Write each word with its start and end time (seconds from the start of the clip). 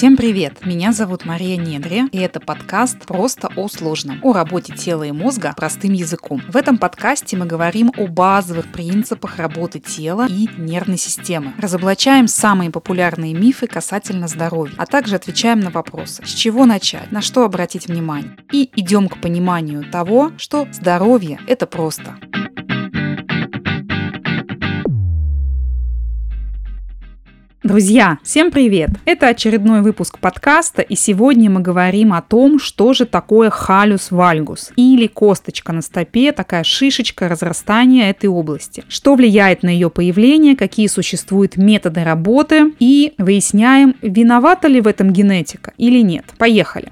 Всем 0.00 0.16
привет! 0.16 0.64
Меня 0.64 0.92
зовут 0.92 1.26
Мария 1.26 1.58
Недри, 1.58 2.04
и 2.10 2.16
это 2.16 2.40
подкаст 2.40 3.04
«Просто 3.04 3.50
о 3.54 3.68
сложном» 3.68 4.18
о 4.22 4.32
работе 4.32 4.72
тела 4.72 5.02
и 5.02 5.12
мозга 5.12 5.52
простым 5.54 5.92
языком. 5.92 6.40
В 6.48 6.56
этом 6.56 6.78
подкасте 6.78 7.36
мы 7.36 7.44
говорим 7.44 7.92
о 7.98 8.06
базовых 8.06 8.72
принципах 8.72 9.36
работы 9.36 9.78
тела 9.78 10.26
и 10.26 10.48
нервной 10.56 10.96
системы. 10.96 11.52
Разоблачаем 11.58 12.28
самые 12.28 12.70
популярные 12.70 13.34
мифы 13.34 13.66
касательно 13.66 14.26
здоровья, 14.26 14.72
а 14.78 14.86
также 14.86 15.16
отвечаем 15.16 15.60
на 15.60 15.68
вопросы, 15.68 16.24
с 16.24 16.30
чего 16.30 16.64
начать, 16.64 17.12
на 17.12 17.20
что 17.20 17.44
обратить 17.44 17.86
внимание. 17.86 18.38
И 18.52 18.70
идем 18.76 19.06
к 19.06 19.20
пониманию 19.20 19.84
того, 19.84 20.32
что 20.38 20.66
здоровье– 20.72 21.40
это 21.46 21.66
просто. 21.66 22.16
Друзья, 27.70 28.18
всем 28.24 28.50
привет! 28.50 28.90
Это 29.04 29.28
очередной 29.28 29.82
выпуск 29.82 30.18
подкаста, 30.18 30.82
и 30.82 30.96
сегодня 30.96 31.48
мы 31.48 31.60
говорим 31.60 32.12
о 32.12 32.20
том, 32.20 32.58
что 32.58 32.94
же 32.94 33.06
такое 33.06 33.48
халюс 33.48 34.10
вальгус, 34.10 34.72
или 34.74 35.06
косточка 35.06 35.72
на 35.72 35.80
стопе, 35.80 36.32
такая 36.32 36.64
шишечка 36.64 37.28
разрастания 37.28 38.10
этой 38.10 38.26
области. 38.26 38.82
Что 38.88 39.14
влияет 39.14 39.62
на 39.62 39.68
ее 39.68 39.88
появление, 39.88 40.56
какие 40.56 40.88
существуют 40.88 41.56
методы 41.56 42.02
работы, 42.02 42.72
и 42.80 43.14
выясняем, 43.18 43.94
виновата 44.02 44.66
ли 44.66 44.80
в 44.80 44.88
этом 44.88 45.12
генетика 45.12 45.72
или 45.76 46.00
нет. 46.00 46.24
Поехали! 46.38 46.88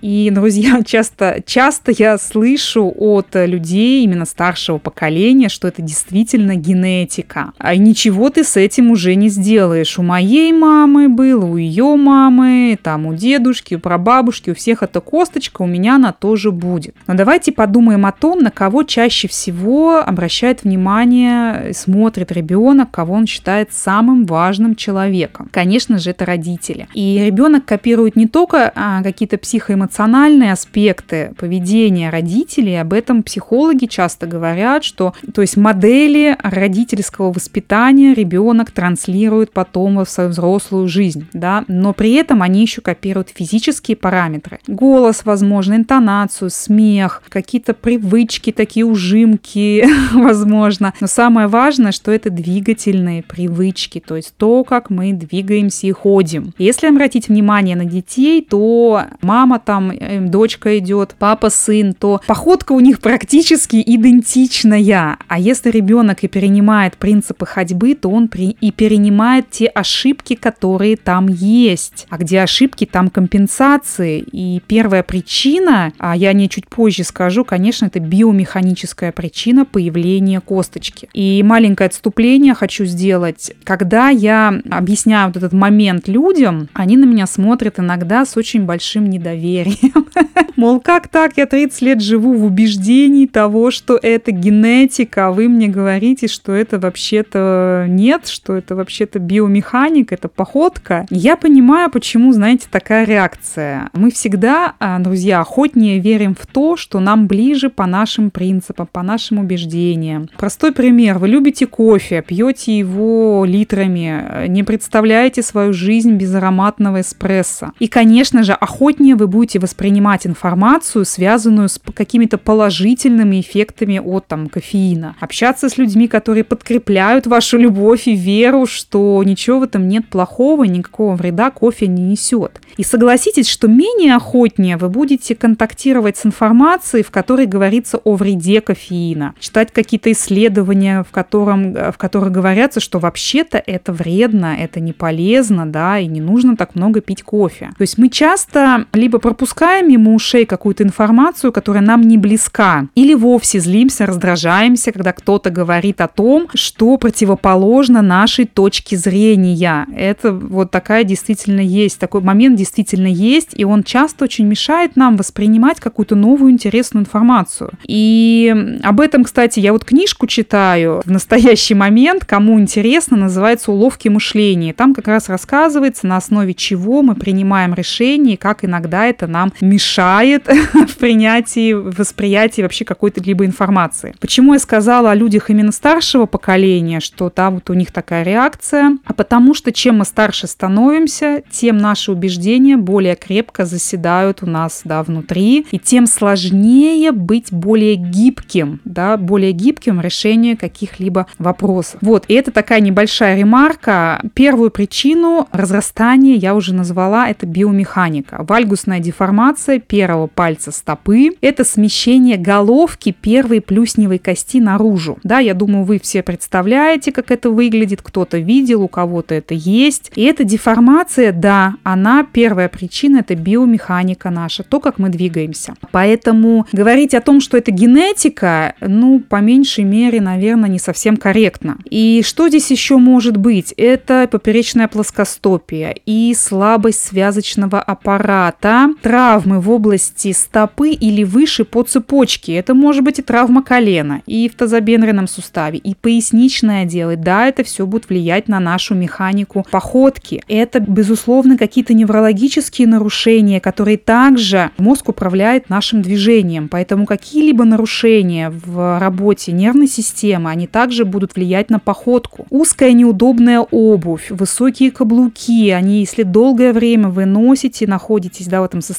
И, 0.00 0.30
друзья, 0.30 0.82
часто, 0.86 1.42
часто 1.44 1.92
я 1.96 2.18
слышу 2.18 2.92
от 2.96 3.28
людей 3.34 4.04
именно 4.04 4.24
старшего 4.24 4.78
поколения, 4.78 5.48
что 5.48 5.68
это 5.68 5.82
действительно 5.82 6.54
генетика. 6.56 7.52
А 7.58 7.76
ничего 7.76 8.30
ты 8.30 8.44
с 8.44 8.56
этим 8.56 8.90
уже 8.90 9.14
не 9.14 9.28
сделаешь. 9.28 9.98
У 9.98 10.02
моей 10.02 10.52
мамы 10.52 11.08
было, 11.08 11.44
у 11.44 11.56
ее 11.56 11.96
мамы, 11.96 12.78
там 12.82 13.06
у 13.06 13.14
дедушки, 13.14 13.74
у 13.74 13.78
прабабушки, 13.78 14.50
у 14.50 14.54
всех 14.54 14.82
эта 14.82 15.00
косточка, 15.00 15.62
у 15.62 15.66
меня 15.66 15.96
она 15.96 16.12
тоже 16.12 16.52
будет. 16.52 16.94
Но 17.06 17.14
давайте 17.14 17.52
подумаем 17.52 18.06
о 18.06 18.12
том, 18.12 18.40
на 18.40 18.50
кого 18.50 18.84
чаще 18.84 19.28
всего 19.28 19.98
обращает 19.98 20.62
внимание, 20.64 21.72
смотрит 21.74 22.30
ребенок, 22.32 22.90
кого 22.90 23.14
он 23.14 23.26
считает 23.26 23.72
самым 23.72 24.26
важным 24.26 24.74
человеком. 24.76 25.48
Конечно 25.50 25.98
же, 25.98 26.10
это 26.10 26.24
родители. 26.24 26.88
И 26.94 27.22
ребенок 27.24 27.64
копирует 27.64 28.16
не 28.16 28.26
только 28.26 28.72
а, 28.74 29.02
какие-то 29.02 29.38
психоэмоциональные 29.38 29.87
эмоциональные 29.88 30.52
аспекты 30.52 31.32
поведения 31.38 32.10
родителей, 32.10 32.80
об 32.80 32.92
этом 32.92 33.22
психологи 33.22 33.86
часто 33.86 34.26
говорят, 34.26 34.84
что 34.84 35.14
то 35.34 35.40
есть 35.40 35.56
модели 35.56 36.36
родительского 36.42 37.32
воспитания 37.32 38.12
ребенок 38.12 38.70
транслирует 38.70 39.52
потом 39.52 40.04
в 40.04 40.10
свою 40.10 40.28
взрослую 40.28 40.88
жизнь, 40.88 41.26
да, 41.32 41.64
но 41.68 41.94
при 41.94 42.12
этом 42.12 42.42
они 42.42 42.60
еще 42.60 42.82
копируют 42.82 43.30
физические 43.34 43.96
параметры. 43.96 44.60
Голос, 44.66 45.22
возможно, 45.24 45.74
интонацию, 45.74 46.50
смех, 46.50 47.22
какие-то 47.28 47.72
привычки, 47.72 48.52
такие 48.52 48.84
ужимки, 48.84 49.86
возможно. 50.12 50.92
Но 51.00 51.06
самое 51.06 51.46
важное, 51.46 51.92
что 51.92 52.12
это 52.12 52.28
двигательные 52.28 53.22
привычки, 53.22 54.02
то 54.06 54.16
есть 54.16 54.34
то, 54.36 54.64
как 54.64 54.90
мы 54.90 55.14
двигаемся 55.14 55.86
и 55.86 55.92
ходим. 55.92 56.52
Если 56.58 56.86
обратить 56.86 57.28
внимание 57.28 57.76
на 57.76 57.86
детей, 57.86 58.46
то 58.48 59.04
мама 59.22 59.58
там 59.58 59.77
там 59.78 59.92
э, 59.92 60.20
дочка 60.20 60.76
идет, 60.78 61.14
папа, 61.18 61.50
сын, 61.50 61.94
то 61.94 62.20
походка 62.26 62.72
у 62.72 62.80
них 62.80 63.00
практически 63.00 63.80
идентичная. 63.84 65.16
А 65.28 65.38
если 65.38 65.70
ребенок 65.70 66.24
и 66.24 66.28
перенимает 66.28 66.96
принципы 66.96 67.46
ходьбы, 67.46 67.94
то 67.94 68.08
он 68.10 68.28
при... 68.28 68.56
и 68.60 68.72
перенимает 68.72 69.50
те 69.50 69.66
ошибки, 69.66 70.34
которые 70.34 70.96
там 70.96 71.28
есть. 71.28 72.06
А 72.10 72.18
где 72.18 72.40
ошибки, 72.40 72.86
там 72.86 73.08
компенсации. 73.08 74.24
И 74.32 74.60
первая 74.66 75.02
причина, 75.02 75.92
а 75.98 76.16
я 76.16 76.32
не 76.32 76.48
чуть 76.48 76.68
позже 76.68 77.04
скажу, 77.04 77.44
конечно, 77.44 77.86
это 77.86 78.00
биомеханическая 78.00 79.12
причина 79.12 79.64
появления 79.64 80.40
косточки. 80.40 81.08
И 81.12 81.42
маленькое 81.44 81.86
отступление 81.86 82.54
хочу 82.54 82.84
сделать. 82.84 83.52
Когда 83.64 84.08
я 84.08 84.60
объясняю 84.70 85.28
вот 85.28 85.36
этот 85.36 85.52
момент 85.52 86.08
людям, 86.08 86.68
они 86.72 86.96
на 86.96 87.04
меня 87.04 87.26
смотрят 87.26 87.78
иногда 87.78 88.26
с 88.26 88.36
очень 88.36 88.64
большим 88.64 89.08
недоверием 89.08 89.67
неверием. 89.68 90.06
Мол, 90.56 90.80
как 90.80 91.08
так? 91.08 91.36
Я 91.36 91.46
30 91.46 91.82
лет 91.82 92.02
живу 92.02 92.34
в 92.34 92.44
убеждении 92.44 93.26
того, 93.26 93.70
что 93.70 93.98
это 94.00 94.32
генетика, 94.32 95.28
а 95.28 95.30
вы 95.30 95.48
мне 95.48 95.68
говорите, 95.68 96.26
что 96.26 96.52
это 96.52 96.78
вообще-то 96.78 97.86
нет, 97.88 98.26
что 98.26 98.56
это 98.56 98.74
вообще-то 98.74 99.18
биомеханика, 99.18 100.14
это 100.14 100.28
походка. 100.28 101.06
Я 101.10 101.36
понимаю, 101.36 101.90
почему, 101.90 102.32
знаете, 102.32 102.66
такая 102.70 103.04
реакция. 103.04 103.90
Мы 103.92 104.10
всегда, 104.10 104.74
а, 104.80 104.98
друзья, 104.98 105.40
охотнее 105.40 106.00
верим 106.00 106.34
в 106.34 106.46
то, 106.46 106.76
что 106.76 107.00
нам 107.00 107.26
ближе 107.26 107.70
по 107.70 107.86
нашим 107.86 108.30
принципам, 108.30 108.88
по 108.90 109.02
нашим 109.02 109.38
убеждениям. 109.38 110.28
Простой 110.36 110.72
пример. 110.72 111.18
Вы 111.18 111.28
любите 111.28 111.66
кофе, 111.66 112.22
пьете 112.26 112.76
его 112.76 113.44
литрами, 113.46 114.48
не 114.48 114.62
представляете 114.62 115.42
свою 115.42 115.72
жизнь 115.72 116.16
без 116.16 116.34
ароматного 116.34 117.00
эспрессо. 117.00 117.72
И, 117.78 117.88
конечно 117.88 118.42
же, 118.42 118.52
охотнее 118.52 119.14
вы 119.14 119.28
будете 119.28 119.57
будете 119.58 119.68
воспринимать 119.68 120.26
информацию, 120.26 121.04
связанную 121.04 121.68
с 121.68 121.80
какими-то 121.94 122.38
положительными 122.38 123.40
эффектами 123.40 123.98
от 123.98 124.26
там, 124.26 124.48
кофеина. 124.48 125.16
Общаться 125.20 125.68
с 125.68 125.78
людьми, 125.78 126.08
которые 126.08 126.44
подкрепляют 126.44 127.26
вашу 127.26 127.58
любовь 127.58 128.08
и 128.08 128.14
веру, 128.14 128.66
что 128.66 129.22
ничего 129.24 129.60
в 129.60 129.62
этом 129.64 129.88
нет 129.88 130.08
плохого, 130.08 130.64
никакого 130.64 131.14
вреда 131.16 131.50
кофе 131.50 131.86
не 131.86 132.02
несет. 132.02 132.60
И 132.76 132.84
согласитесь, 132.84 133.48
что 133.48 133.68
менее 133.68 134.16
охотнее 134.16 134.76
вы 134.76 134.88
будете 134.88 135.34
контактировать 135.34 136.16
с 136.16 136.26
информацией, 136.26 137.02
в 137.02 137.10
которой 137.10 137.46
говорится 137.46 137.98
о 137.98 138.14
вреде 138.14 138.60
кофеина, 138.60 139.34
читать 139.40 139.72
какие-то 139.72 140.10
исследования, 140.12 141.02
в, 141.02 141.10
котором, 141.10 141.72
в 141.72 141.96
которых 141.96 142.30
говорятся, 142.30 142.80
что 142.80 142.98
вообще-то 142.98 143.62
это 143.66 143.92
вредно, 143.92 144.56
это 144.58 144.80
не 144.80 144.92
полезно, 144.92 145.66
да, 145.66 145.98
и 145.98 146.06
не 146.06 146.20
нужно 146.20 146.56
так 146.56 146.74
много 146.74 147.00
пить 147.00 147.22
кофе. 147.22 147.70
То 147.76 147.82
есть 147.82 147.98
мы 147.98 148.08
часто 148.08 148.86
либо 148.92 149.18
пропускаем 149.18 149.47
пропускаем 149.48 149.88
мимо 149.88 150.12
ушей 150.12 150.44
какую-то 150.44 150.82
информацию, 150.82 151.52
которая 151.52 151.82
нам 151.82 152.02
не 152.02 152.18
близка, 152.18 152.86
или 152.94 153.14
вовсе 153.14 153.60
злимся, 153.60 154.04
раздражаемся, 154.04 154.92
когда 154.92 155.12
кто-то 155.12 155.48
говорит 155.48 156.02
о 156.02 156.08
том, 156.08 156.48
что 156.54 156.98
противоположно 156.98 158.02
нашей 158.02 158.44
точке 158.44 158.98
зрения. 158.98 159.86
Это 159.96 160.32
вот 160.34 160.70
такая 160.70 161.04
действительно 161.04 161.60
есть, 161.60 161.98
такой 161.98 162.20
момент 162.20 162.56
действительно 162.56 163.06
есть, 163.06 163.50
и 163.54 163.64
он 163.64 163.84
часто 163.84 164.24
очень 164.24 164.44
мешает 164.46 164.96
нам 164.96 165.16
воспринимать 165.16 165.80
какую-то 165.80 166.14
новую 166.14 166.52
интересную 166.52 167.04
информацию. 167.04 167.70
И 167.86 168.54
об 168.82 169.00
этом, 169.00 169.24
кстати, 169.24 169.60
я 169.60 169.72
вот 169.72 169.86
книжку 169.86 170.26
читаю 170.26 171.00
в 171.06 171.10
настоящий 171.10 171.74
момент, 171.74 172.26
кому 172.26 172.60
интересно, 172.60 173.16
называется 173.16 173.72
«Уловки 173.72 174.08
мышления». 174.08 174.74
Там 174.74 174.92
как 174.92 175.08
раз 175.08 175.30
рассказывается, 175.30 176.06
на 176.06 176.18
основе 176.18 176.52
чего 176.52 177.00
мы 177.00 177.14
принимаем 177.14 177.72
решения, 177.72 178.36
как 178.36 178.62
иногда 178.62 179.06
это 179.06 179.26
нам 179.26 179.37
мешает 179.60 180.48
в 180.72 180.96
принятии, 180.96 181.72
восприятии 181.72 182.62
вообще 182.62 182.84
какой-то 182.84 183.22
либо 183.22 183.44
информации. 183.44 184.14
Почему 184.20 184.54
я 184.54 184.58
сказала 184.58 185.10
о 185.10 185.14
людях 185.14 185.50
именно 185.50 185.72
старшего 185.72 186.26
поколения, 186.26 187.00
что 187.00 187.30
там 187.30 187.54
вот 187.54 187.70
у 187.70 187.74
них 187.74 187.92
такая 187.92 188.22
реакция? 188.22 188.98
А 189.04 189.12
потому 189.12 189.54
что 189.54 189.72
чем 189.72 189.98
мы 189.98 190.04
старше 190.04 190.46
становимся, 190.46 191.42
тем 191.50 191.78
наши 191.78 192.12
убеждения 192.12 192.76
более 192.76 193.16
крепко 193.16 193.64
заседают 193.64 194.42
у 194.42 194.46
нас 194.46 194.82
да, 194.84 195.02
внутри, 195.02 195.66
и 195.70 195.78
тем 195.78 196.06
сложнее 196.06 197.12
быть 197.12 197.52
более 197.52 197.96
гибким, 197.96 198.80
да, 198.84 199.16
более 199.16 199.52
гибким 199.52 199.98
в 199.98 200.00
решении 200.00 200.54
каких-либо 200.54 201.26
вопросов. 201.38 201.98
Вот, 202.00 202.24
и 202.28 202.34
это 202.34 202.50
такая 202.50 202.80
небольшая 202.80 203.36
ремарка. 203.36 204.20
Первую 204.34 204.70
причину 204.70 205.48
разрастания 205.52 206.36
я 206.36 206.54
уже 206.54 206.74
назвала, 206.74 207.28
это 207.28 207.46
биомеханика. 207.46 208.44
Вальгусная 208.48 209.00
деформация 209.00 209.17
деформация 209.18 209.80
первого 209.80 210.28
пальца 210.28 210.70
стопы– 210.70 211.30
это 211.40 211.64
смещение 211.64 212.36
головки 212.36 213.10
первой 213.10 213.60
плюсневой 213.60 214.18
кости 214.18 214.60
наружу. 214.60 215.18
Да, 215.24 215.40
я 215.40 215.54
думаю, 215.54 215.84
вы 215.84 215.98
все 215.98 216.22
представляете, 216.22 217.10
как 217.10 217.32
это 217.32 217.50
выглядит, 217.50 218.00
кто-то 218.00 218.38
видел, 218.38 218.82
у 218.82 218.88
кого-то 218.88 219.34
это 219.34 219.54
есть. 219.54 220.12
И 220.14 220.22
эта 220.22 220.44
деформация, 220.44 221.32
да, 221.32 221.74
она 221.82 222.24
первая 222.32 222.68
причина, 222.68 223.18
это 223.18 223.34
биомеханика 223.34 224.30
наша, 224.30 224.62
то, 224.62 224.78
как 224.78 225.00
мы 225.00 225.08
двигаемся. 225.08 225.74
Поэтому 225.90 226.66
говорить 226.72 227.12
о 227.12 227.20
том, 227.20 227.40
что 227.40 227.56
это 227.56 227.72
генетика, 227.72 228.76
ну, 228.80 229.18
по 229.18 229.40
меньшей 229.40 229.82
мере, 229.82 230.20
наверное, 230.20 230.70
не 230.70 230.78
совсем 230.78 231.16
корректно. 231.16 231.78
И 231.90 232.22
что 232.24 232.48
здесь 232.48 232.70
еще 232.70 232.98
может 232.98 233.36
быть? 233.36 233.74
Это 233.76 234.28
поперечная 234.30 234.86
плоскостопия 234.86 235.96
и 236.06 236.32
слабость 236.38 237.02
связочного 237.02 237.82
аппарата, 237.82 238.90
травмы 239.08 239.58
в 239.58 239.70
области 239.70 240.32
стопы 240.32 240.90
или 240.90 241.24
выше 241.24 241.64
по 241.64 241.82
цепочке. 241.82 242.52
Это 242.56 242.74
может 242.74 243.02
быть 243.02 243.18
и 243.18 243.22
травма 243.22 243.62
колена, 243.62 244.20
и 244.26 244.50
в 244.50 244.54
тазобедренном 244.54 245.26
суставе, 245.26 245.78
и 245.78 245.94
поясничное 245.94 246.82
отдел. 246.82 247.12
И 247.12 247.16
да, 247.16 247.46
это 247.46 247.64
все 247.64 247.86
будет 247.86 248.10
влиять 248.10 248.48
на 248.48 248.60
нашу 248.60 248.94
механику 248.94 249.64
походки. 249.70 250.42
Это, 250.46 250.80
безусловно, 250.80 251.56
какие-то 251.56 251.94
неврологические 251.94 252.86
нарушения, 252.86 253.60
которые 253.62 253.96
также 253.96 254.72
мозг 254.76 255.08
управляет 255.08 255.70
нашим 255.70 256.02
движением. 256.02 256.68
Поэтому 256.68 257.06
какие-либо 257.06 257.64
нарушения 257.64 258.50
в 258.50 258.98
работе 259.00 259.52
нервной 259.52 259.88
системы, 259.88 260.50
они 260.50 260.66
также 260.66 261.06
будут 261.06 261.34
влиять 261.34 261.70
на 261.70 261.78
походку. 261.78 262.46
Узкая 262.50 262.92
неудобная 262.92 263.60
обувь, 263.60 264.26
высокие 264.28 264.90
каблуки, 264.90 265.70
они, 265.70 266.00
если 266.00 266.24
долгое 266.24 266.74
время 266.74 267.08
вы 267.08 267.24
носите, 267.24 267.86
находитесь 267.86 268.48
да, 268.48 268.60
в 268.60 268.64
этом 268.64 268.82
состоянии, 268.82 268.97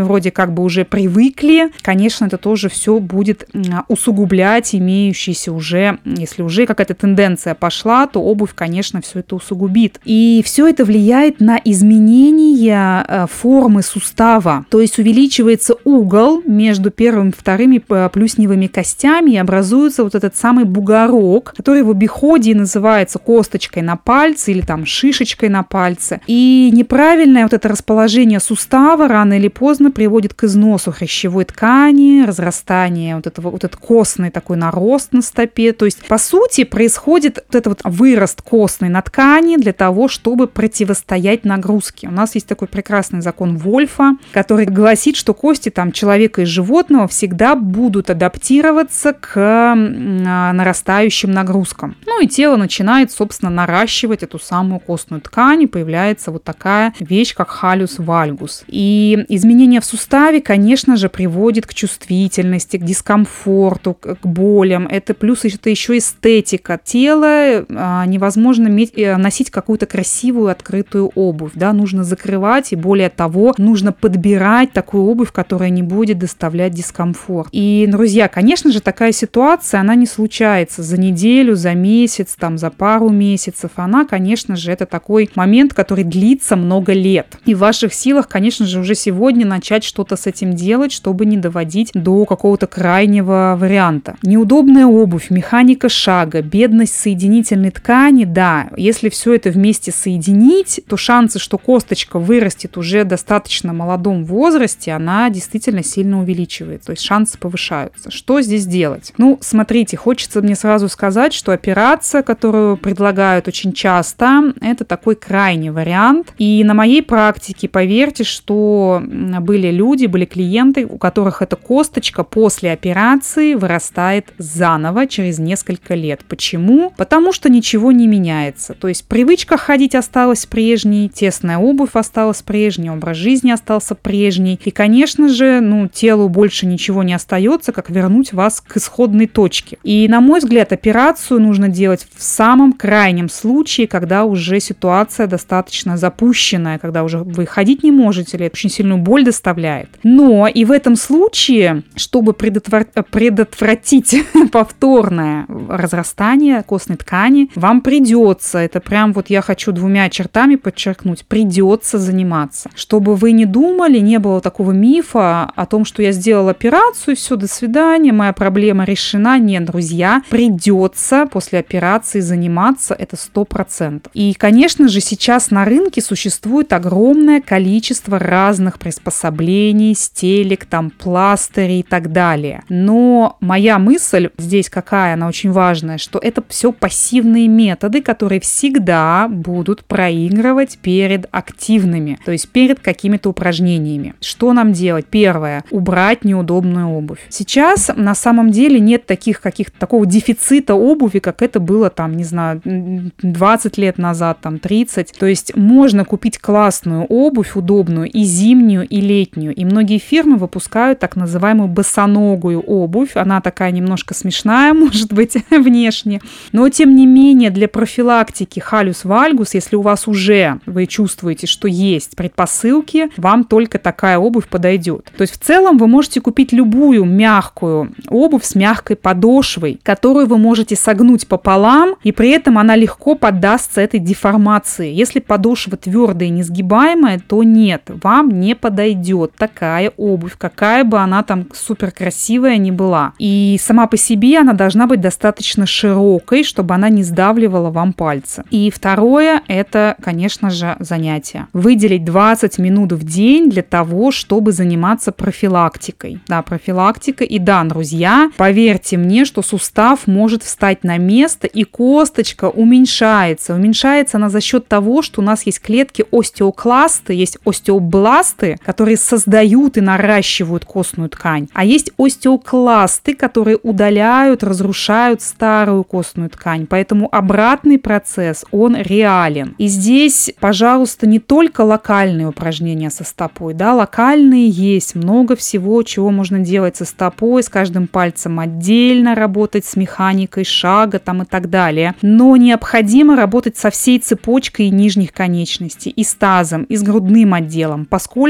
вроде 0.00 0.30
как 0.30 0.52
бы 0.52 0.62
уже 0.62 0.84
привыкли, 0.84 1.70
конечно, 1.82 2.26
это 2.26 2.38
тоже 2.38 2.68
все 2.68 2.98
будет 2.98 3.48
усугублять 3.88 4.74
имеющиеся 4.74 5.52
уже, 5.52 5.98
если 6.04 6.42
уже 6.42 6.66
какая-то 6.66 6.94
тенденция 6.94 7.54
пошла, 7.54 8.06
то 8.06 8.20
обувь, 8.20 8.54
конечно, 8.54 9.00
все 9.00 9.20
это 9.20 9.36
усугубит. 9.36 10.00
И 10.04 10.42
все 10.44 10.66
это 10.66 10.84
влияет 10.84 11.40
на 11.40 11.60
изменение 11.64 13.04
э, 13.06 13.26
формы 13.30 13.82
сустава, 13.82 14.64
то 14.70 14.80
есть 14.80 14.98
увеличивается 14.98 15.74
угол 15.84 16.42
между 16.44 16.90
первым 16.90 17.30
и 17.30 17.32
вторыми 17.32 17.78
плюсневыми 18.08 18.66
костями 18.66 19.32
и 19.32 19.36
образуется 19.36 20.04
вот 20.04 20.14
этот 20.14 20.36
самый 20.36 20.64
бугорок, 20.64 21.54
который 21.56 21.82
в 21.82 21.90
обиходе 21.90 22.54
называется 22.54 23.18
косточкой 23.18 23.82
на 23.82 23.96
пальце 23.96 24.52
или 24.52 24.60
там 24.60 24.86
шишечкой 24.86 25.48
на 25.48 25.62
пальце. 25.62 26.20
И 26.26 26.70
неправильное 26.72 27.42
вот 27.42 27.52
это 27.52 27.68
расположение 27.68 28.40
сустава 28.40 29.08
рано 29.08 29.25
или 29.34 29.48
поздно 29.48 29.90
приводит 29.90 30.34
к 30.34 30.44
износу 30.44 30.92
хрящевой 30.92 31.44
ткани, 31.44 32.24
разрастанию 32.24 33.16
вот 33.16 33.26
этого 33.26 33.50
вот 33.50 33.64
этот 33.64 33.76
костный 33.76 34.30
такой 34.30 34.56
нарост 34.56 35.12
на 35.12 35.22
стопе. 35.22 35.72
То 35.72 35.84
есть, 35.84 36.06
по 36.06 36.18
сути, 36.18 36.64
происходит 36.64 37.44
вот 37.46 37.54
этот 37.54 37.66
вот 37.66 37.80
вырост 37.84 38.42
костной 38.42 38.90
на 38.90 39.02
ткани 39.02 39.56
для 39.56 39.72
того, 39.72 40.08
чтобы 40.08 40.46
противостоять 40.46 41.44
нагрузке. 41.44 42.08
У 42.08 42.12
нас 42.12 42.34
есть 42.34 42.46
такой 42.46 42.68
прекрасный 42.68 43.20
закон 43.20 43.56
Вольфа, 43.56 44.16
который 44.32 44.66
гласит, 44.66 45.16
что 45.16 45.34
кости 45.34 45.70
там 45.70 45.92
человека 45.92 46.42
и 46.42 46.44
животного 46.44 47.08
всегда 47.08 47.54
будут 47.54 48.10
адаптироваться 48.10 49.12
к 49.12 49.36
а, 49.36 50.52
нарастающим 50.52 51.30
нагрузкам. 51.30 51.96
Ну 52.06 52.22
и 52.22 52.26
тело 52.26 52.56
начинает, 52.56 53.10
собственно, 53.10 53.50
наращивать 53.50 54.22
эту 54.22 54.38
самую 54.38 54.80
костную 54.80 55.20
ткань, 55.20 55.62
и 55.62 55.66
появляется 55.66 56.30
вот 56.30 56.44
такая 56.44 56.94
вещь, 57.00 57.34
как 57.34 57.48
халюс 57.48 57.98
вальгус. 57.98 58.64
И 58.66 59.15
изменение 59.28 59.80
в 59.80 59.84
суставе, 59.84 60.40
конечно 60.40 60.96
же, 60.96 61.08
приводит 61.08 61.66
к 61.66 61.74
чувствительности, 61.74 62.76
к 62.76 62.84
дискомфорту, 62.84 63.94
к 63.94 64.26
болям. 64.26 64.86
Это 64.86 65.14
плюс 65.14 65.44
это 65.44 65.70
еще 65.70 65.98
эстетика. 65.98 66.80
Тело 66.82 67.64
а, 67.68 68.04
невозможно 68.06 68.68
э, 68.68 69.16
носить 69.16 69.50
какую-то 69.50 69.86
красивую 69.86 70.48
открытую 70.48 71.10
обувь, 71.14 71.52
да, 71.54 71.72
нужно 71.72 72.04
закрывать, 72.04 72.72
и 72.72 72.76
более 72.76 73.10
того, 73.10 73.54
нужно 73.58 73.92
подбирать 73.92 74.72
такую 74.72 75.04
обувь, 75.04 75.32
которая 75.32 75.70
не 75.70 75.82
будет 75.82 76.18
доставлять 76.18 76.72
дискомфорт. 76.72 77.48
И, 77.52 77.86
друзья, 77.88 78.28
конечно 78.28 78.70
же, 78.72 78.80
такая 78.80 79.12
ситуация, 79.12 79.80
она 79.80 79.94
не 79.94 80.06
случается 80.06 80.82
за 80.82 80.98
неделю, 80.98 81.56
за 81.56 81.74
месяц, 81.74 82.36
там, 82.38 82.58
за 82.58 82.70
пару 82.70 83.10
месяцев. 83.10 83.70
Она, 83.76 84.04
конечно 84.04 84.56
же, 84.56 84.72
это 84.72 84.86
такой 84.86 85.30
момент, 85.34 85.74
который 85.74 86.04
длится 86.04 86.56
много 86.56 86.92
лет. 86.92 87.38
И 87.44 87.54
в 87.54 87.58
ваших 87.58 87.94
силах, 87.94 88.28
конечно 88.28 88.66
же, 88.66 88.80
уже 88.80 88.94
сегодня 89.06 89.46
начать 89.46 89.84
что-то 89.84 90.16
с 90.16 90.26
этим 90.26 90.54
делать, 90.54 90.90
чтобы 90.90 91.26
не 91.26 91.36
доводить 91.36 91.92
до 91.94 92.24
какого-то 92.24 92.66
крайнего 92.66 93.56
варианта. 93.56 94.16
Неудобная 94.22 94.86
обувь, 94.86 95.30
механика 95.30 95.88
шага, 95.88 96.42
бедность 96.42 96.96
соединительной 96.96 97.70
ткани, 97.70 98.24
да, 98.24 98.68
если 98.76 99.08
все 99.08 99.34
это 99.34 99.50
вместе 99.50 99.92
соединить, 99.92 100.80
то 100.88 100.96
шансы, 100.96 101.38
что 101.38 101.56
косточка 101.56 102.18
вырастет 102.18 102.76
уже 102.76 103.04
достаточно 103.04 103.72
молодом 103.72 104.24
возрасте, 104.24 104.90
она 104.90 105.30
действительно 105.30 105.84
сильно 105.84 106.18
увеличивается, 106.18 106.86
то 106.86 106.92
есть 106.92 107.04
шансы 107.04 107.38
повышаются. 107.38 108.10
Что 108.10 108.40
здесь 108.40 108.66
делать? 108.66 109.12
Ну, 109.18 109.38
смотрите, 109.40 109.96
хочется 109.96 110.42
мне 110.42 110.56
сразу 110.56 110.88
сказать, 110.88 111.32
что 111.32 111.52
операция, 111.52 112.22
которую 112.22 112.76
предлагают 112.76 113.46
очень 113.46 113.72
часто, 113.72 114.52
это 114.60 114.84
такой 114.84 115.14
крайний 115.14 115.70
вариант. 115.70 116.32
И 116.38 116.64
на 116.64 116.74
моей 116.74 117.02
практике, 117.02 117.68
поверьте, 117.68 118.24
что 118.24 118.95
были 119.00 119.70
люди, 119.70 120.06
были 120.06 120.24
клиенты, 120.24 120.86
у 120.86 120.98
которых 120.98 121.42
эта 121.42 121.56
косточка 121.56 122.24
после 122.24 122.72
операции 122.72 123.54
вырастает 123.54 124.32
заново 124.38 125.06
через 125.06 125.38
несколько 125.38 125.94
лет. 125.94 126.24
Почему? 126.28 126.92
Потому 126.96 127.32
что 127.32 127.48
ничего 127.48 127.92
не 127.92 128.06
меняется. 128.06 128.74
То 128.74 128.88
есть 128.88 129.06
привычка 129.06 129.56
ходить 129.56 129.94
осталась 129.94 130.46
прежней, 130.46 131.08
тесная 131.08 131.58
обувь 131.58 131.94
осталась 131.94 132.42
прежней, 132.42 132.90
образ 132.90 133.16
жизни 133.16 133.50
остался 133.50 133.94
прежний. 133.94 134.60
И, 134.64 134.70
конечно 134.70 135.28
же, 135.28 135.60
ну, 135.60 135.88
телу 135.88 136.28
больше 136.28 136.66
ничего 136.66 137.02
не 137.02 137.14
остается, 137.14 137.72
как 137.72 137.90
вернуть 137.90 138.32
вас 138.32 138.60
к 138.60 138.76
исходной 138.76 139.26
точке. 139.26 139.78
И, 139.82 140.06
на 140.08 140.20
мой 140.20 140.40
взгляд, 140.40 140.72
операцию 140.72 141.40
нужно 141.40 141.68
делать 141.68 142.06
в 142.14 142.22
самом 142.22 142.72
крайнем 142.72 143.28
случае, 143.28 143.86
когда 143.86 144.24
уже 144.24 144.60
ситуация 144.60 145.26
достаточно 145.26 145.96
запущенная, 145.96 146.78
когда 146.78 147.04
уже 147.04 147.18
вы 147.18 147.46
ходить 147.46 147.82
не 147.82 147.90
можете, 147.90 148.36
или 148.36 148.50
очень 148.52 148.70
сильную 148.86 148.98
боль 148.98 149.24
доставляет. 149.24 149.88
Но 150.02 150.46
и 150.46 150.64
в 150.64 150.70
этом 150.70 150.96
случае, 150.96 151.82
чтобы 151.96 152.32
предотвр... 152.32 152.86
предотвратить 153.10 154.16
повторное 154.52 155.46
разрастание 155.68 156.62
костной 156.62 156.96
ткани, 156.96 157.50
вам 157.54 157.80
придется, 157.80 158.58
это 158.58 158.80
прям 158.80 159.12
вот 159.12 159.30
я 159.30 159.42
хочу 159.42 159.72
двумя 159.72 160.08
чертами 160.08 160.56
подчеркнуть, 160.56 161.24
придется 161.26 161.98
заниматься. 161.98 162.70
Чтобы 162.74 163.16
вы 163.16 163.32
не 163.32 163.44
думали, 163.46 163.98
не 163.98 164.18
было 164.18 164.40
такого 164.40 164.72
мифа 164.72 165.50
о 165.56 165.66
том, 165.66 165.84
что 165.84 166.02
я 166.02 166.12
сделала 166.12 166.52
операцию, 166.52 167.16
все, 167.16 167.36
до 167.36 167.48
свидания, 167.48 168.12
моя 168.12 168.32
проблема 168.32 168.84
решена. 168.84 169.38
Нет, 169.38 169.64
друзья, 169.64 170.22
придется 170.30 171.26
после 171.26 171.58
операции 171.58 172.20
заниматься, 172.20 172.94
это 172.94 173.16
сто 173.16 173.44
процентов. 173.44 174.12
И, 174.14 174.34
конечно 174.34 174.88
же, 174.88 175.00
сейчас 175.00 175.50
на 175.50 175.64
рынке 175.64 176.00
существует 176.00 176.72
огромное 176.72 177.40
количество 177.40 178.18
разных 178.18 178.75
приспособлений, 178.78 179.94
стелек, 179.94 180.64
там, 180.64 180.90
пластырей 180.90 181.80
и 181.80 181.82
так 181.82 182.12
далее. 182.12 182.62
Но 182.68 183.36
моя 183.40 183.78
мысль 183.78 184.30
здесь 184.38 184.70
какая, 184.70 185.14
она 185.14 185.28
очень 185.28 185.52
важная, 185.52 185.98
что 185.98 186.18
это 186.18 186.42
все 186.48 186.72
пассивные 186.72 187.48
методы, 187.48 188.02
которые 188.02 188.40
всегда 188.40 189.28
будут 189.28 189.84
проигрывать 189.84 190.78
перед 190.78 191.26
активными, 191.30 192.18
то 192.24 192.32
есть 192.32 192.48
перед 192.48 192.80
какими-то 192.80 193.30
упражнениями. 193.30 194.14
Что 194.20 194.52
нам 194.52 194.72
делать? 194.72 195.06
Первое. 195.06 195.64
Убрать 195.70 196.24
неудобную 196.24 196.88
обувь. 196.88 197.20
Сейчас 197.28 197.90
на 197.94 198.14
самом 198.14 198.50
деле 198.50 198.80
нет 198.80 199.06
таких 199.06 199.40
каких-то 199.40 199.78
такого 199.78 200.06
дефицита 200.06 200.74
обуви, 200.74 201.18
как 201.18 201.42
это 201.42 201.60
было 201.60 201.90
там, 201.90 202.16
не 202.16 202.24
знаю, 202.24 202.60
20 202.64 203.78
лет 203.78 203.98
назад, 203.98 204.38
там 204.40 204.58
30. 204.58 205.12
То 205.18 205.26
есть 205.26 205.54
можно 205.56 206.04
купить 206.04 206.38
классную 206.38 207.04
обувь, 207.04 207.56
удобную, 207.56 208.10
и 208.10 208.22
зимнюю, 208.22 208.55
и 208.62 209.00
летнюю. 209.00 209.54
И 209.54 209.64
многие 209.64 209.98
фирмы 209.98 210.36
выпускают 210.36 210.98
так 210.98 211.16
называемую 211.16 211.68
босоногую 211.68 212.60
обувь. 212.60 213.16
Она 213.16 213.40
такая 213.40 213.70
немножко 213.70 214.14
смешная, 214.14 214.72
может 214.74 215.12
быть, 215.12 215.36
внешне. 215.50 216.20
Но, 216.52 216.68
тем 216.68 216.94
не 216.94 217.06
менее, 217.06 217.50
для 217.50 217.68
профилактики 217.68 218.60
халюс 218.60 219.04
вальгус, 219.04 219.54
если 219.54 219.76
у 219.76 219.82
вас 219.82 220.08
уже 220.08 220.60
вы 220.66 220.86
чувствуете, 220.86 221.46
что 221.46 221.68
есть 221.68 222.16
предпосылки, 222.16 223.08
вам 223.16 223.44
только 223.44 223.78
такая 223.78 224.18
обувь 224.18 224.48
подойдет. 224.48 225.10
То 225.16 225.22
есть 225.22 225.34
в 225.34 225.38
целом 225.38 225.78
вы 225.78 225.86
можете 225.86 226.20
купить 226.20 226.52
любую 226.52 227.04
мягкую 227.04 227.92
обувь 228.08 228.44
с 228.44 228.54
мягкой 228.54 228.96
подошвой, 228.96 229.80
которую 229.82 230.26
вы 230.26 230.38
можете 230.38 230.76
согнуть 230.76 231.26
пополам, 231.26 231.96
и 232.02 232.12
при 232.12 232.30
этом 232.30 232.58
она 232.58 232.76
легко 232.76 233.14
поддастся 233.14 233.80
этой 233.80 234.00
деформации. 234.00 234.92
Если 234.92 235.20
подошва 235.20 235.76
твердая 235.76 236.28
и 236.28 236.32
несгибаемая, 236.32 237.20
то 237.26 237.42
нет, 237.42 237.90
вам 238.02 238.30
не 238.40 238.45
подойдет 238.54 239.32
такая 239.36 239.92
обувь, 239.96 240.36
какая 240.38 240.84
бы 240.84 240.98
она 240.98 241.22
там 241.22 241.46
супер 241.52 241.90
красивая 241.90 242.56
ни 242.58 242.70
была. 242.70 243.12
И 243.18 243.58
сама 243.60 243.86
по 243.86 243.96
себе 243.96 244.38
она 244.38 244.52
должна 244.52 244.86
быть 244.86 245.00
достаточно 245.00 245.66
широкой, 245.66 246.44
чтобы 246.44 246.74
она 246.74 246.88
не 246.88 247.02
сдавливала 247.02 247.70
вам 247.70 247.92
пальцы. 247.92 248.44
И 248.50 248.70
второе, 248.70 249.42
это, 249.48 249.96
конечно 250.00 250.50
же, 250.50 250.76
занятие. 250.80 251.46
Выделить 251.52 252.04
20 252.04 252.58
минут 252.58 252.92
в 252.92 253.04
день 253.04 253.50
для 253.50 253.62
того, 253.62 254.10
чтобы 254.10 254.52
заниматься 254.52 255.12
профилактикой. 255.12 256.20
Да, 256.28 256.42
профилактика. 256.42 257.24
И 257.24 257.38
да, 257.38 257.64
друзья, 257.64 258.30
поверьте 258.36 258.96
мне, 258.96 259.24
что 259.24 259.42
сустав 259.42 260.06
может 260.06 260.42
встать 260.42 260.84
на 260.84 260.98
место, 260.98 261.46
и 261.46 261.64
косточка 261.64 262.48
уменьшается. 262.48 263.54
Уменьшается 263.54 264.16
она 264.16 264.28
за 264.30 264.40
счет 264.40 264.68
того, 264.68 265.02
что 265.02 265.20
у 265.20 265.24
нас 265.24 265.44
есть 265.46 265.60
клетки 265.60 266.04
остеокласты, 266.10 267.14
есть 267.14 267.38
остеобласт, 267.44 268.35
остеобласты, 268.36 268.56
которые 268.64 268.96
создают 268.96 269.76
и 269.76 269.80
наращивают 269.80 270.64
костную 270.64 271.08
ткань, 271.08 271.48
а 271.52 271.64
есть 271.64 271.90
остеокласты, 271.98 273.14
которые 273.14 273.58
удаляют, 273.62 274.42
разрушают 274.42 275.22
старую 275.22 275.84
костную 275.84 276.30
ткань. 276.30 276.66
Поэтому 276.66 277.08
обратный 277.12 277.78
процесс, 277.78 278.44
он 278.50 278.76
реален. 278.76 279.54
И 279.58 279.66
здесь, 279.66 280.30
пожалуйста, 280.40 281.06
не 281.06 281.18
только 281.18 281.62
локальные 281.62 282.28
упражнения 282.28 282.90
со 282.90 283.04
стопой, 283.04 283.54
да, 283.54 283.74
локальные 283.74 284.48
есть, 284.48 284.94
много 284.94 285.36
всего, 285.36 285.82
чего 285.82 286.10
можно 286.10 286.40
делать 286.40 286.76
со 286.76 286.84
стопой, 286.84 287.42
с 287.42 287.48
каждым 287.48 287.86
пальцем 287.86 288.38
отдельно 288.40 289.14
работать, 289.14 289.64
с 289.64 289.76
механикой 289.76 290.44
шага 290.44 290.98
там 290.98 291.22
и 291.22 291.24
так 291.24 291.50
далее. 291.50 291.94
Но 292.02 292.36
необходимо 292.36 293.16
работать 293.16 293.56
со 293.56 293.70
всей 293.70 293.98
цепочкой 293.98 294.70
нижних 294.70 295.12
конечностей, 295.12 295.90
и 295.90 296.04
с 296.04 296.14
тазом, 296.14 296.64
и 296.64 296.76
с 296.76 296.82
грудным 296.82 297.34
отделом, 297.34 297.86
поскольку 297.86 298.25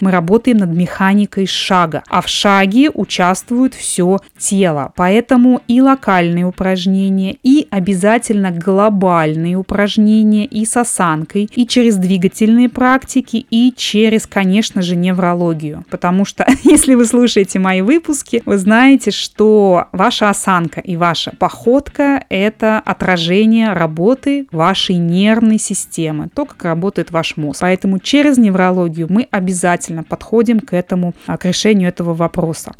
мы 0.00 0.10
работаем 0.10 0.58
над 0.58 0.70
механикой 0.70 1.46
шага, 1.46 2.02
а 2.08 2.20
в 2.20 2.28
шаге 2.28 2.90
участвует 2.90 3.74
все 3.74 4.18
тело. 4.38 4.92
Поэтому 4.96 5.60
и 5.68 5.80
локальные 5.80 6.46
упражнения, 6.46 7.36
и 7.42 7.66
обязательно 7.70 8.50
глобальные 8.50 9.56
упражнения 9.56 10.46
и 10.46 10.64
с 10.64 10.76
осанкой, 10.76 11.48
и 11.54 11.66
через 11.66 11.96
двигательные 11.96 12.68
практики, 12.68 13.44
и 13.50 13.72
через, 13.76 14.26
конечно 14.26 14.82
же, 14.82 14.96
неврологию. 14.96 15.84
Потому 15.90 16.24
что, 16.24 16.46
если 16.64 16.94
вы 16.94 17.04
слушаете 17.04 17.58
мои 17.58 17.80
выпуски, 17.80 18.42
вы 18.46 18.58
знаете, 18.58 19.10
что 19.10 19.86
ваша 19.92 20.30
осанка 20.30 20.80
и 20.80 20.96
ваша 20.96 21.32
походка– 21.38 22.24
это 22.28 22.78
отражение 22.78 23.72
работы 23.72 24.46
вашей 24.50 24.96
нервной 24.96 25.58
системы, 25.58 26.28
то, 26.34 26.44
как 26.44 26.64
работает 26.64 27.10
ваш 27.10 27.36
мозг. 27.36 27.60
Поэтому 27.60 27.98
через 27.98 28.38
неврологию 28.38 29.06
мы 29.10 29.26
обязательно 29.36 30.04
подходим 30.04 30.60
к 30.60 30.72
этому, 30.72 31.12
а, 31.26 31.36
к 31.36 31.44
решению 31.44 31.88
этого 31.88 32.14
вопроса. 32.14 32.72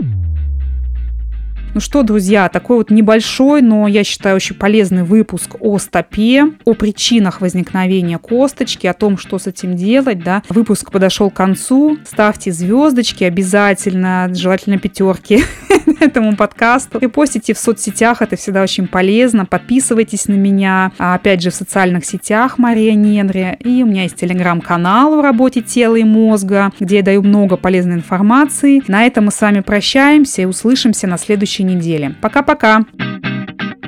Ну 1.74 1.80
что, 1.80 2.04
друзья, 2.04 2.48
такой 2.48 2.76
вот 2.76 2.90
небольшой, 2.90 3.60
но 3.60 3.88
я 3.88 4.04
считаю 4.04 4.36
очень 4.36 4.54
полезный 4.54 5.02
выпуск 5.02 5.56
о 5.58 5.76
стопе, 5.78 6.52
о 6.64 6.74
причинах 6.74 7.40
возникновения 7.40 8.18
косточки, 8.18 8.86
о 8.86 8.94
том, 8.94 9.18
что 9.18 9.40
с 9.40 9.48
этим 9.48 9.74
делать, 9.74 10.22
да. 10.22 10.44
Выпуск 10.48 10.92
подошел 10.92 11.30
к 11.30 11.34
концу. 11.34 11.98
Ставьте 12.06 12.52
звездочки 12.52 13.24
обязательно, 13.24 14.30
желательно 14.32 14.78
пятерки 14.78 15.42
этому 16.00 16.36
подкасту. 16.36 16.98
И 16.98 17.08
постите 17.08 17.54
в 17.54 17.58
соцсетях, 17.58 18.22
это 18.22 18.36
всегда 18.36 18.62
очень 18.62 18.86
полезно. 18.86 19.44
Подписывайтесь 19.44 20.28
на 20.28 20.34
меня, 20.34 20.92
а, 20.98 21.14
опять 21.14 21.42
же, 21.42 21.50
в 21.50 21.56
социальных 21.56 22.04
сетях 22.04 22.56
Мария 22.56 22.94
Ненри. 22.94 23.56
И 23.58 23.82
у 23.82 23.86
меня 23.86 24.04
есть 24.04 24.14
телеграм-канал 24.14 25.16
в 25.16 25.20
работе 25.20 25.60
тела 25.60 25.96
и 25.96 26.04
мозга, 26.04 26.70
где 26.78 26.98
я 26.98 27.02
даю 27.02 27.22
много 27.22 27.56
полезной 27.56 27.96
информации. 27.96 28.80
На 28.86 29.06
этом 29.06 29.24
мы 29.24 29.32
с 29.32 29.40
вами 29.40 29.58
прощаемся 29.58 30.42
и 30.42 30.44
услышимся 30.44 31.08
на 31.08 31.18
следующей 31.18 31.63
следующей 31.64 31.76
неделе. 31.78 32.14
Пока-пока! 32.20 32.80
Пока. 32.80 32.90
-пока. 32.98 33.83